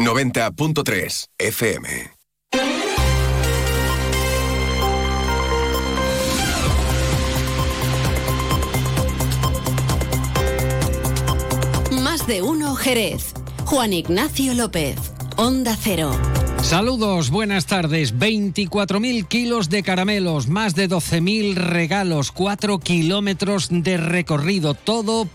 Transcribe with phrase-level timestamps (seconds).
[0.00, 1.88] 90.3 FM.
[12.02, 13.34] Más de uno Jerez.
[13.66, 14.96] Juan Ignacio López.
[15.36, 16.12] Onda Cero.
[16.62, 18.16] Saludos, buenas tardes.
[18.16, 25.28] 24.000 kilos de caramelos, más de 12.000 regalos, 4 kilómetros de recorrido, todo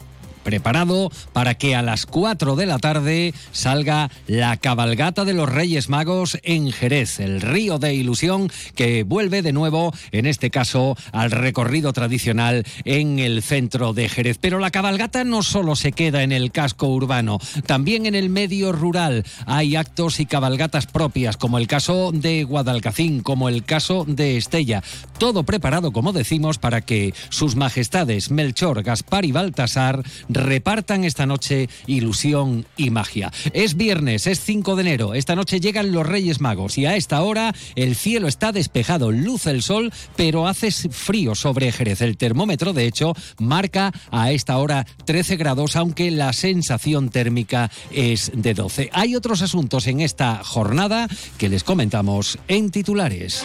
[0.45, 5.89] preparado para que a las 4 de la tarde salga la cabalgata de los Reyes
[5.89, 11.31] Magos en Jerez, el río de ilusión que vuelve de nuevo, en este caso, al
[11.31, 14.37] recorrido tradicional en el centro de Jerez.
[14.39, 18.71] Pero la cabalgata no solo se queda en el casco urbano, también en el medio
[18.71, 24.37] rural hay actos y cabalgatas propias, como el caso de Guadalcacín, como el caso de
[24.37, 24.83] Estella.
[25.17, 30.03] Todo preparado, como decimos, para que sus majestades Melchor, Gaspar y Baltasar
[30.35, 33.31] repartan esta noche ilusión y magia.
[33.53, 37.21] Es viernes, es 5 de enero, esta noche llegan los Reyes Magos y a esta
[37.21, 42.01] hora el cielo está despejado, luce el sol, pero hace frío sobre Jerez.
[42.01, 48.31] El termómetro, de hecho, marca a esta hora 13 grados, aunque la sensación térmica es
[48.33, 48.89] de 12.
[48.93, 53.43] Hay otros asuntos en esta jornada que les comentamos en titulares.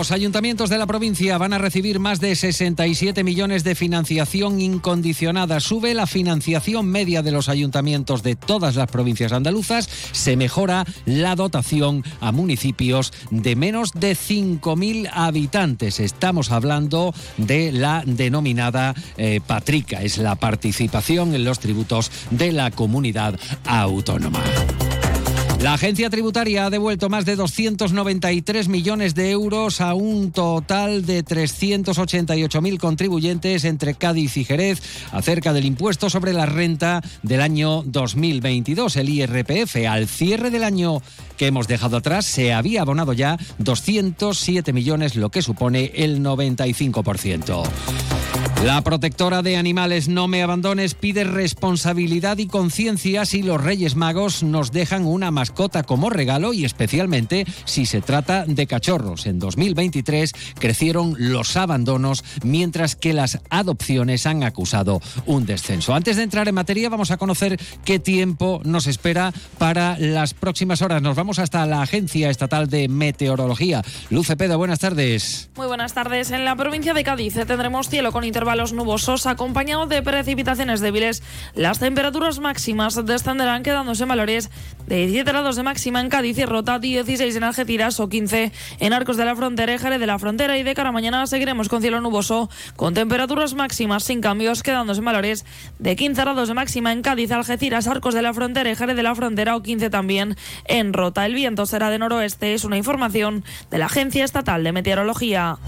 [0.00, 5.60] Los ayuntamientos de la provincia van a recibir más de 67 millones de financiación incondicionada.
[5.60, 9.90] Sube la financiación media de los ayuntamientos de todas las provincias andaluzas.
[10.12, 16.00] Se mejora la dotación a municipios de menos de 5.000 habitantes.
[16.00, 20.02] Estamos hablando de la denominada eh, Patrica.
[20.02, 24.42] Es la participación en los tributos de la comunidad autónoma.
[25.62, 31.22] La agencia tributaria ha devuelto más de 293 millones de euros a un total de
[31.22, 34.80] 388.000 contribuyentes entre Cádiz y Jerez
[35.12, 39.76] acerca del impuesto sobre la renta del año 2022, el IRPF.
[39.86, 41.02] Al cierre del año
[41.36, 48.19] que hemos dejado atrás se había abonado ya 207 millones, lo que supone el 95%.
[48.64, 54.42] La protectora de animales No Me Abandones pide responsabilidad y conciencia si los Reyes Magos
[54.42, 59.24] nos dejan una mascota como regalo y especialmente si se trata de cachorros.
[59.24, 65.94] En 2023 crecieron los abandonos mientras que las adopciones han acusado un descenso.
[65.94, 70.82] Antes de entrar en materia vamos a conocer qué tiempo nos espera para las próximas
[70.82, 71.00] horas.
[71.00, 73.80] Nos vamos hasta la Agencia Estatal de Meteorología.
[74.10, 75.48] Luce Peda, buenas tardes.
[75.56, 76.30] Muy buenas tardes.
[76.30, 81.22] En la provincia de Cádiz tendremos cielo con intervalos los nubosos acompañado de precipitaciones débiles.
[81.54, 84.50] Las temperaturas máximas descenderán quedándose en valores
[84.86, 88.92] de 17 grados de máxima en Cádiz y Rota, 16 en Algeciras o 15 en
[88.92, 91.80] Arcos de la Frontera, Jerez de la Frontera y de cara a mañana seguiremos con
[91.80, 95.44] cielo nuboso con temperaturas máximas sin cambios quedándose en valores
[95.78, 99.02] de 15 grados de máxima en Cádiz, Algeciras, Arcos de la Frontera y Jerez de
[99.02, 100.36] la Frontera o 15 también
[100.66, 101.26] en Rota.
[101.26, 105.58] El viento será de noroeste, es una información de la Agencia Estatal de Meteorología.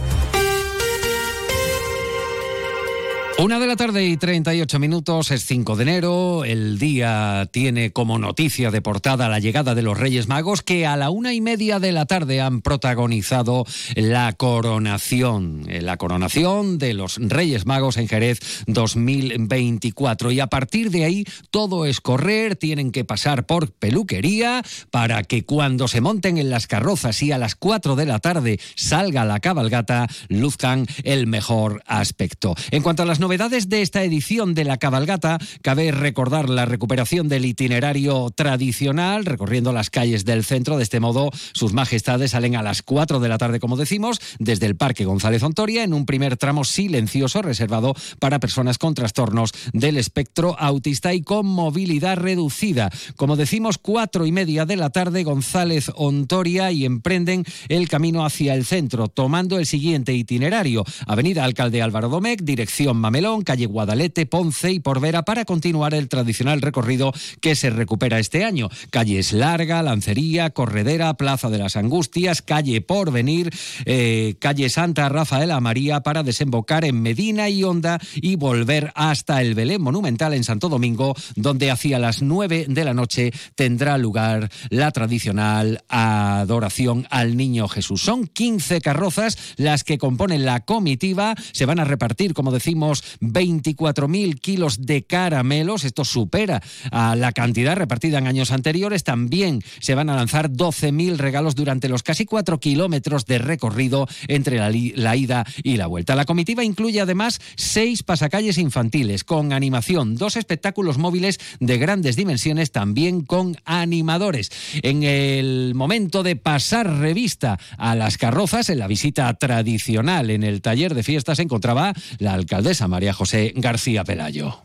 [3.38, 6.44] Una de la tarde y 38 minutos, es 5 de enero.
[6.44, 10.96] El día tiene como noticia de portada la llegada de los Reyes Magos que a
[10.96, 13.64] la una y media de la tarde han protagonizado
[13.96, 20.30] la coronación, eh, la coronación de los Reyes Magos en Jerez 2024.
[20.30, 25.44] Y a partir de ahí todo es correr, tienen que pasar por peluquería para que
[25.44, 29.40] cuando se monten en las carrozas y a las 4 de la tarde salga la
[29.40, 32.54] cabalgata, luzcan el mejor aspecto.
[32.70, 37.28] En cuanto a las novedades de esta edición de la cabalgata, cabe recordar la recuperación
[37.28, 40.76] del itinerario tradicional, recorriendo las calles del centro.
[40.76, 44.66] De este modo, sus majestades salen a las 4 de la tarde, como decimos, desde
[44.66, 49.98] el Parque González Ontoria, en un primer tramo silencioso reservado para personas con trastornos del
[49.98, 52.90] espectro autista y con movilidad reducida.
[53.14, 58.54] Como decimos, cuatro y media de la tarde, González Ontoria y emprenden el camino hacia
[58.54, 60.84] el centro, tomando el siguiente itinerario.
[61.06, 66.60] Avenida Alcalde Álvaro Domecq, dirección Melón, calle Guadalete, Ponce y Porvera para continuar el tradicional
[66.60, 68.68] recorrido que se recupera este año.
[68.90, 73.50] Calles Larga, Lancería, Corredera, Plaza de las Angustias, calle Porvenir,
[73.84, 79.54] eh, calle Santa Rafaela María para desembocar en Medina y Honda y volver hasta el
[79.54, 84.90] Belén Monumental en Santo Domingo, donde hacia las 9 de la noche tendrá lugar la
[84.90, 88.02] tradicional adoración al Niño Jesús.
[88.02, 93.34] Son 15 carrozas las que componen la comitiva, se van a repartir, como decimos, unos
[93.34, 95.84] 24.000 kilos de caramelos.
[95.84, 99.04] Esto supera a la cantidad repartida en años anteriores.
[99.04, 104.58] También se van a lanzar 12.000 regalos durante los casi 4 kilómetros de recorrido entre
[104.58, 106.14] la, la ida y la vuelta.
[106.14, 112.72] La comitiva incluye además seis pasacalles infantiles con animación, dos espectáculos móviles de grandes dimensiones
[112.72, 114.50] también con animadores.
[114.82, 120.60] En el momento de pasar revista a las carrozas, en la visita tradicional en el
[120.60, 124.58] taller de fiestas, se encontraba la alcaldesa María José García Pelayo.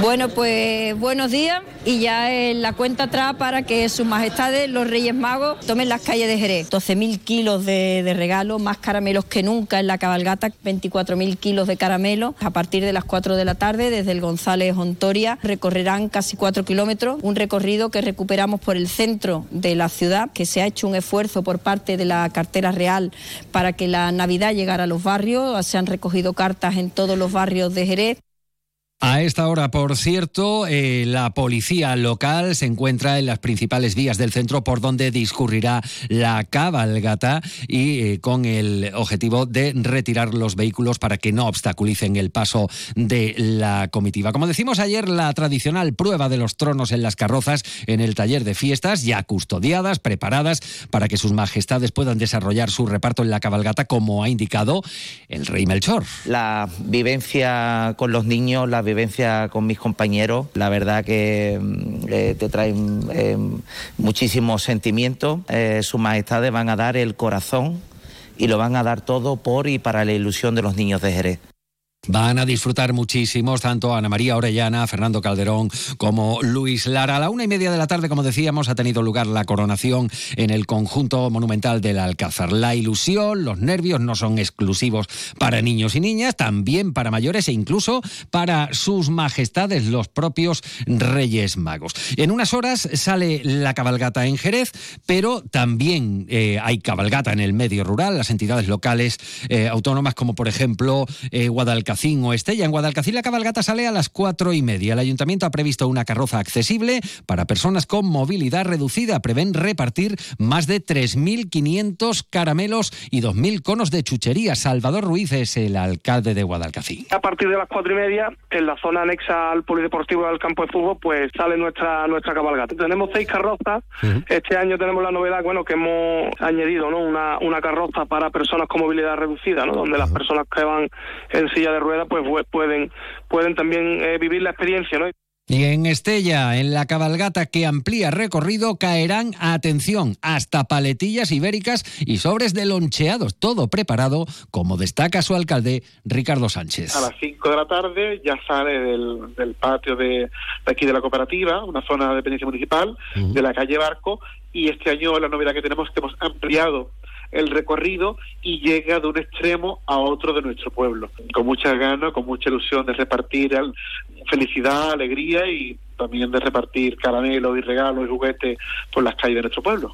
[0.00, 4.88] Bueno, pues buenos días y ya en la cuenta atrás para que sus majestades, los
[4.88, 6.70] Reyes Magos, tomen las calles de Jerez.
[6.70, 12.34] 12.000 kilos de, regalos, más caramelos que nunca en la cabalgata, 24.000 kilos de caramelos.
[12.40, 16.64] A partir de las 4 de la tarde, desde el González Ontoria, recorrerán casi 4
[16.64, 20.88] kilómetros, un recorrido que recuperamos por el centro de la ciudad, que se ha hecho
[20.88, 23.12] un esfuerzo por parte de la cartera real
[23.52, 25.66] para que la Navidad llegara a los barrios.
[25.66, 28.18] Se han recogido cartas en todos los barrios de Jerez.
[29.02, 34.18] A esta hora, por cierto, eh, la policía local se encuentra en las principales vías
[34.18, 40.54] del centro por donde discurrirá la cabalgata y eh, con el objetivo de retirar los
[40.54, 44.32] vehículos para que no obstaculicen el paso de la comitiva.
[44.32, 48.44] Como decimos ayer, la tradicional prueba de los tronos en las carrozas en el taller
[48.44, 50.60] de fiestas, ya custodiadas, preparadas
[50.90, 54.82] para que sus majestades puedan desarrollar su reparto en la cabalgata, como ha indicado
[55.30, 56.04] el rey Melchor.
[56.26, 62.36] La vivencia con los niños, la vivencia con mis compañeros, la verdad que mm, eh,
[62.38, 63.36] te traen eh,
[63.98, 65.40] muchísimos sentimientos.
[65.48, 67.80] Eh, sus majestades van a dar el corazón
[68.36, 71.12] y lo van a dar todo por y para la ilusión de los niños de
[71.12, 71.49] Jerez.
[72.08, 75.68] Van a disfrutar muchísimos, tanto Ana María Orellana, Fernando Calderón
[75.98, 77.16] como Luis Lara.
[77.16, 80.10] A la una y media de la tarde, como decíamos, ha tenido lugar la coronación
[80.36, 82.52] en el conjunto monumental del Alcázar.
[82.52, 85.08] La ilusión, los nervios no son exclusivos
[85.38, 88.00] para niños y niñas, también para mayores e incluso
[88.30, 91.92] para sus majestades, los propios Reyes Magos.
[92.16, 94.72] En unas horas sale la cabalgata en Jerez,
[95.04, 99.18] pero también eh, hay cabalgata en el medio rural, las entidades locales
[99.50, 101.50] eh, autónomas como por ejemplo eh,
[101.90, 102.64] Guadalcacín o Estella.
[102.64, 104.92] En Guadalcacín la cabalgata sale a las cuatro y media.
[104.92, 109.18] El ayuntamiento ha previsto una carroza accesible para personas con movilidad reducida.
[109.18, 114.54] Prevén repartir más de 3.500 caramelos y 2.000 conos de chuchería.
[114.54, 117.06] Salvador Ruiz es el alcalde de Guadalcacín.
[117.10, 120.64] A partir de las cuatro y media, en la zona anexa al polideportivo del campo
[120.64, 122.76] de fútbol, pues sale nuestra nuestra cabalgata.
[122.76, 123.82] Tenemos seis carrozas.
[124.02, 124.24] Uh -huh.
[124.28, 126.98] Este año tenemos la novedad, bueno, que hemos añadido, ¿no?
[127.00, 129.72] Una, una carroza para personas con movilidad reducida, ¿no?
[129.72, 129.98] Donde uh -huh.
[129.98, 130.88] las personas que van
[131.30, 132.90] en silla de ruedas pues pueden
[133.28, 135.06] pueden también eh, vivir la experiencia ¿no?
[135.50, 142.18] Y en Estella, en la cabalgata que amplía recorrido, caerán, atención, hasta paletillas ibéricas y
[142.18, 146.94] sobres de loncheados, todo preparado, como destaca su alcalde, Ricardo Sánchez.
[146.94, 150.30] A las 5 de la tarde ya sale del, del patio de, de,
[150.66, 153.32] aquí de la cooperativa, una zona de dependencia municipal, uh -huh.
[153.32, 154.20] de la calle Barco,
[154.52, 156.92] y este año la novedad que tenemos es que hemos ampliado
[157.32, 162.12] el recorrido y llega de un extremo a otro de nuestro pueblo, con mucha ganas,
[162.12, 163.56] con mucha ilusión de repartir
[164.28, 168.58] felicidad, alegría y también de repartir caramelos y regalos y juguetes
[168.92, 169.92] por las calles de nuestro pueblo.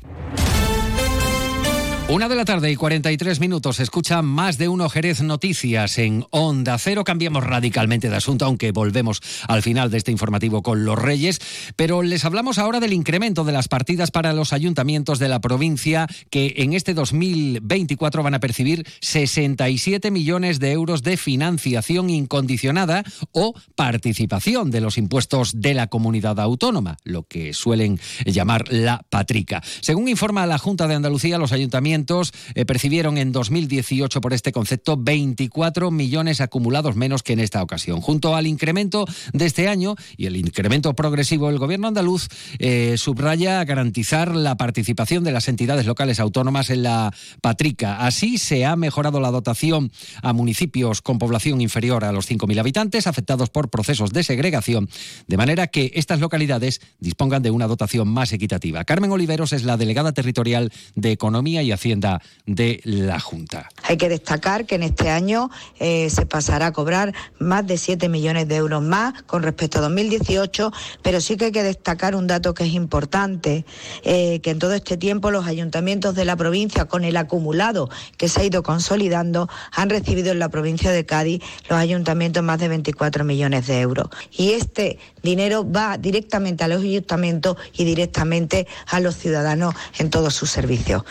[2.08, 3.81] Una de la tarde y 43 minutos.
[3.81, 7.03] Escucha más de uno Jerez Noticias en Onda Cero.
[7.03, 11.41] Cambiamos radicalmente de asunto, aunque volvemos al final de este informativo con los Reyes.
[11.75, 16.06] Pero les hablamos ahora del incremento de las partidas para los ayuntamientos de la provincia,
[16.31, 23.02] que en este 2024 van a percibir 67 millones de euros de financiación incondicionada
[23.32, 29.61] o participación de los impuestos de la comunidad autónoma, lo que suelen llamar la patrica.
[29.81, 31.50] Según informa la Junta de Andalucía, los
[31.97, 37.62] ayuntamientos eh, percibieron en 2018 por este concepto 24 millones acumulados menos que en esta
[37.62, 38.00] ocasión.
[38.00, 43.65] Junto al incremento de este año y el incremento progresivo, el gobierno andaluz eh, subraya
[43.65, 48.05] garantizar la participación de las entidades locales autónomas en la Patrica.
[48.05, 49.91] Así se ha mejorado la dotación
[50.23, 54.88] a municipios con población inferior a los 5.000 habitantes afectados por procesos de segregación,
[55.26, 58.85] de manera que estas localidades dispongan de una dotación más equitativa.
[58.85, 61.86] Carmen Oliveros es la delegada territorial de Economía y Hacienda
[62.47, 63.69] de la Junta.
[63.85, 68.09] Hay que destacar que en este año eh, se pasará a cobrar más de 7
[68.09, 72.26] millones de euros más con respecto a 2018, pero sí que hay que destacar un
[72.26, 73.64] dato que es importante,
[74.02, 78.28] eh, que en todo este tiempo los ayuntamientos de la provincia, con el acumulado que
[78.28, 82.69] se ha ido consolidando, han recibido en la provincia de Cádiz los ayuntamientos más de
[82.69, 84.09] 24 millones de euros.
[84.33, 90.35] Y este dinero va directamente a los ayuntamientos y directamente a los ciudadanos en todos
[90.35, 91.05] sus servicios.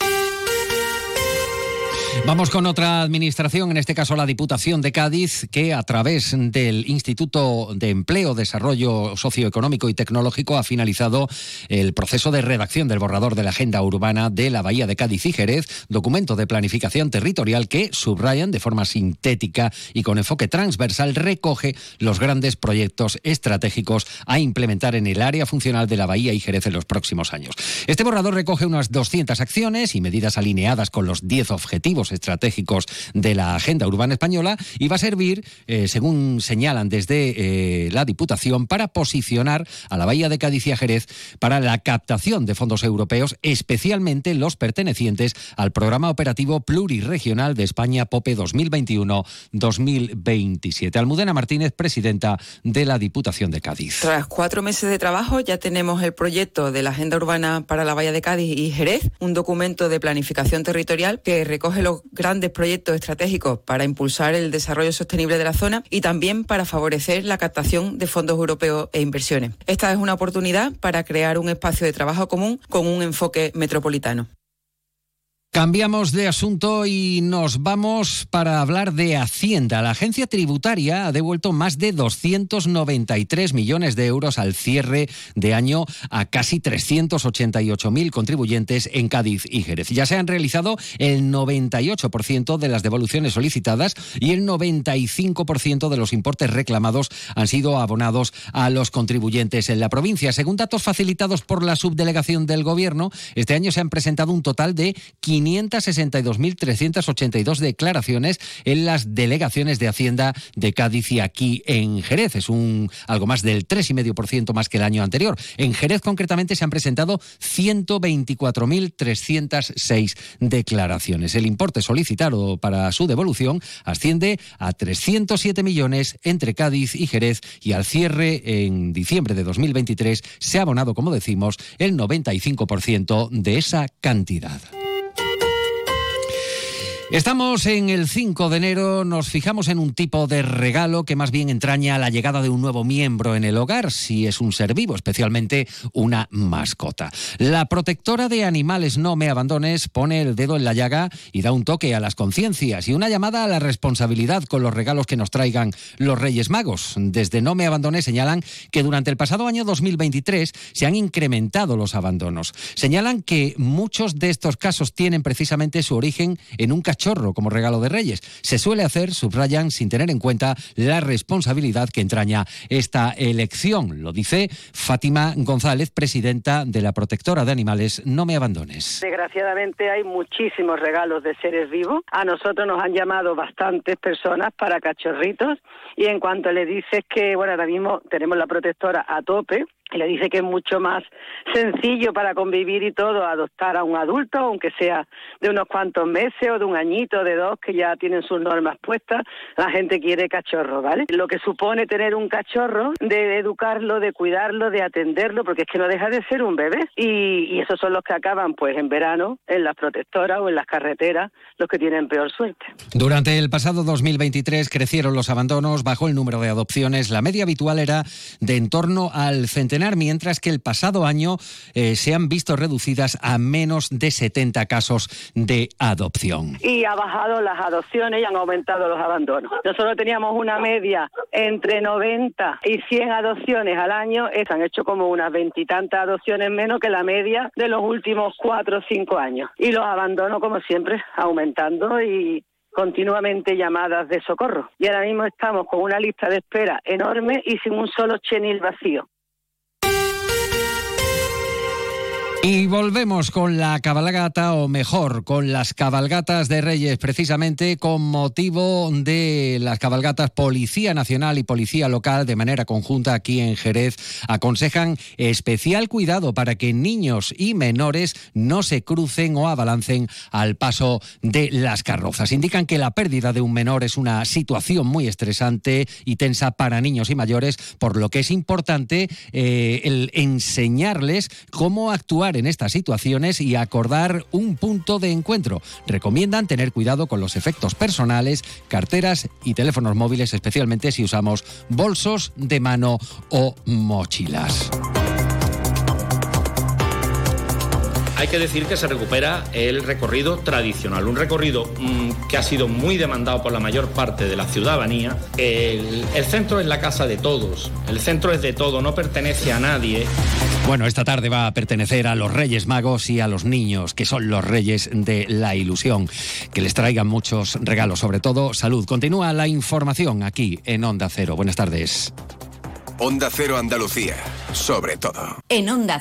[2.24, 6.89] Vamos con otra administración, en este caso la Diputación de Cádiz, que a través del
[6.89, 11.27] Instituto de Empleo, Desarrollo Socioeconómico y Tecnológico ha finalizado
[11.69, 15.27] el proceso de redacción del borrador de la Agenda Urbana de la Bahía de Cádiz
[15.27, 21.13] y Jerez, documento de planificación territorial que, subrayan de forma sintética y con enfoque transversal,
[21.13, 26.39] recoge los grandes proyectos estratégicos a implementar en el área funcional de la Bahía y
[26.39, 27.55] Jerez en los próximos años.
[27.86, 33.35] Este borrador recoge unas 200 acciones y medidas alineadas con los 10 objetivos estratégicos de
[33.35, 38.67] la agenda urbana española y va a servir, eh, según señalan desde eh, la Diputación,
[38.67, 41.07] para posicionar a la Bahía de Cádiz y a Jerez
[41.39, 48.05] para la captación de fondos europeos, especialmente los pertenecientes al Programa Operativo Pluriregional de España
[48.05, 50.97] POPE 2021-2027.
[50.97, 54.00] Almudena Martínez, presidenta de la Diputación de Cádiz.
[54.01, 57.93] Tras cuatro meses de trabajo ya tenemos el proyecto de la Agenda Urbana para la
[57.93, 62.96] Bahía de Cádiz y Jerez, un documento de planificación territorial que recoge los grandes proyectos
[62.96, 67.98] estratégicos para impulsar el desarrollo sostenible de la zona y también para favorecer la captación
[67.98, 69.52] de fondos europeos e inversiones.
[69.68, 74.28] Esta es una oportunidad para crear un espacio de trabajo común con un enfoque metropolitano.
[75.55, 79.81] Cambiamos de asunto y nos vamos para hablar de Hacienda.
[79.81, 85.85] La agencia tributaria ha devuelto más de 293 millones de euros al cierre de año
[86.09, 89.88] a casi 388.000 contribuyentes en Cádiz y Jerez.
[89.91, 96.12] Ya se han realizado el 98% de las devoluciones solicitadas y el 95% de los
[96.12, 100.33] importes reclamados han sido abonados a los contribuyentes en la provincia.
[100.33, 104.75] Según datos facilitados por la subdelegación del Gobierno, este año se han presentado un total
[104.75, 112.36] de 500 562.382 declaraciones en las delegaciones de Hacienda de Cádiz y aquí en Jerez.
[112.36, 115.36] Es un algo más del 3,5% más que el año anterior.
[115.58, 121.36] En Jerez concretamente se han presentado 124.306 declaraciones.
[121.36, 127.74] El importe solicitado para su devolución asciende a 307 millones entre Cádiz y Jerez y
[127.74, 133.88] al cierre en diciembre de 2023 se ha abonado, como decimos, el 95% de esa
[134.02, 134.62] cantidad.
[137.12, 141.29] Estamos en el 5 de enero, nos fijamos en un tipo de regalo que más
[141.29, 144.74] bien entraña la llegada de un nuevo miembro en el hogar, si es un ser
[144.74, 147.12] vivo, especialmente una mascota.
[147.38, 151.51] La protectora de animales No Me Abandones pone el dedo en la llaga y da
[151.51, 155.15] un toque a las conciencias y una llamada a la responsabilidad con los regalos que
[155.15, 156.95] nos traigan los Reyes Magos.
[156.97, 161.93] Desde No Me Abandones señalan que durante el pasado año 2023 se han incrementado los
[161.93, 162.53] abandonos.
[162.74, 167.80] Señalan que muchos de estos casos tienen precisamente su origen en un chorro como regalo
[167.80, 168.22] de Reyes.
[168.42, 174.02] Se suele hacer, subrayan, sin tener en cuenta la responsabilidad que entraña esta elección.
[174.02, 179.00] Lo dice Fátima González, presidenta de la protectora de animales No Me Abandones.
[179.02, 182.02] Desgraciadamente hay muchísimos regalos de seres vivos.
[182.12, 185.58] A nosotros nos han llamado bastantes personas para cachorritos
[185.96, 189.98] y en cuanto le dices que, bueno, ahora mismo tenemos la protectora a tope, y
[189.98, 191.04] le dice que es mucho más
[191.54, 195.08] sencillo para convivir y todo adoptar a un adulto, aunque sea
[195.40, 198.78] de unos cuantos meses o de un añito, de dos, que ya tienen sus normas
[198.82, 199.24] puestas,
[199.56, 201.06] la gente quiere cachorro, ¿vale?
[201.10, 205.80] Lo que supone tener un cachorro, de educarlo, de cuidarlo, de atenderlo, porque es que
[205.80, 206.80] no deja de ser un bebé.
[206.96, 210.56] Y, y esos son los que acaban, pues, en verano, en las protectoras o en
[210.56, 212.66] las carreteras, los que tienen peor suerte.
[212.94, 217.80] Durante el pasado 2023 crecieron los abandonos, bajó el número de adopciones, la media habitual
[217.80, 218.04] era
[218.42, 221.38] de en torno al centenar mientras que el pasado año
[221.74, 226.58] eh, se han visto reducidas a menos de 70 casos de adopción.
[226.62, 229.51] Y ha bajado las adopciones y han aumentado los abandonos.
[229.63, 235.32] Nosotros teníamos una media entre 90 y 100 adopciones al año, han hecho como unas
[235.32, 239.50] veintitantas adopciones menos que la media de los últimos cuatro o cinco años.
[239.58, 244.70] Y los abandonos, como siempre, aumentando y continuamente llamadas de socorro.
[244.77, 248.60] Y ahora mismo estamos con una lista de espera enorme y sin un solo chenil
[248.60, 249.08] vacío.
[252.48, 258.92] Y volvemos con la cabalgata, o mejor, con las cabalgatas de Reyes, precisamente con motivo
[258.94, 263.96] de las cabalgatas Policía Nacional y Policía Local de manera conjunta aquí en Jerez.
[264.28, 271.02] Aconsejan especial cuidado para que niños y menores no se crucen o abalancen al paso
[271.24, 272.32] de las carrozas.
[272.32, 276.80] Indican que la pérdida de un menor es una situación muy estresante y tensa para
[276.80, 282.72] niños y mayores, por lo que es importante eh, el enseñarles cómo actuar en estas
[282.72, 285.62] situaciones y acordar un punto de encuentro.
[285.88, 292.34] Recomiendan tener cuidado con los efectos personales, carteras y teléfonos móviles, especialmente si usamos bolsos
[292.36, 293.00] de mano
[293.30, 294.70] o mochilas.
[298.18, 302.68] hay que decir que se recupera el recorrido tradicional, un recorrido mm, que ha sido
[302.68, 305.18] muy demandado por la mayor parte de la ciudadanía.
[305.38, 309.51] El, el centro es la casa de todos, el centro es de todo, no pertenece
[309.51, 310.08] a nadie.
[310.67, 314.03] Bueno, esta tarde va a pertenecer a los Reyes Magos y a los niños, que
[314.05, 316.10] son los reyes de la ilusión.
[316.53, 318.84] Que les traigan muchos regalos, sobre todo salud.
[318.86, 321.36] Continúa la información aquí en Onda Cero.
[321.36, 322.13] Buenas tardes.
[322.98, 324.15] Onda Cero Andalucía,
[324.53, 325.38] sobre todo.
[325.50, 326.00] En Onda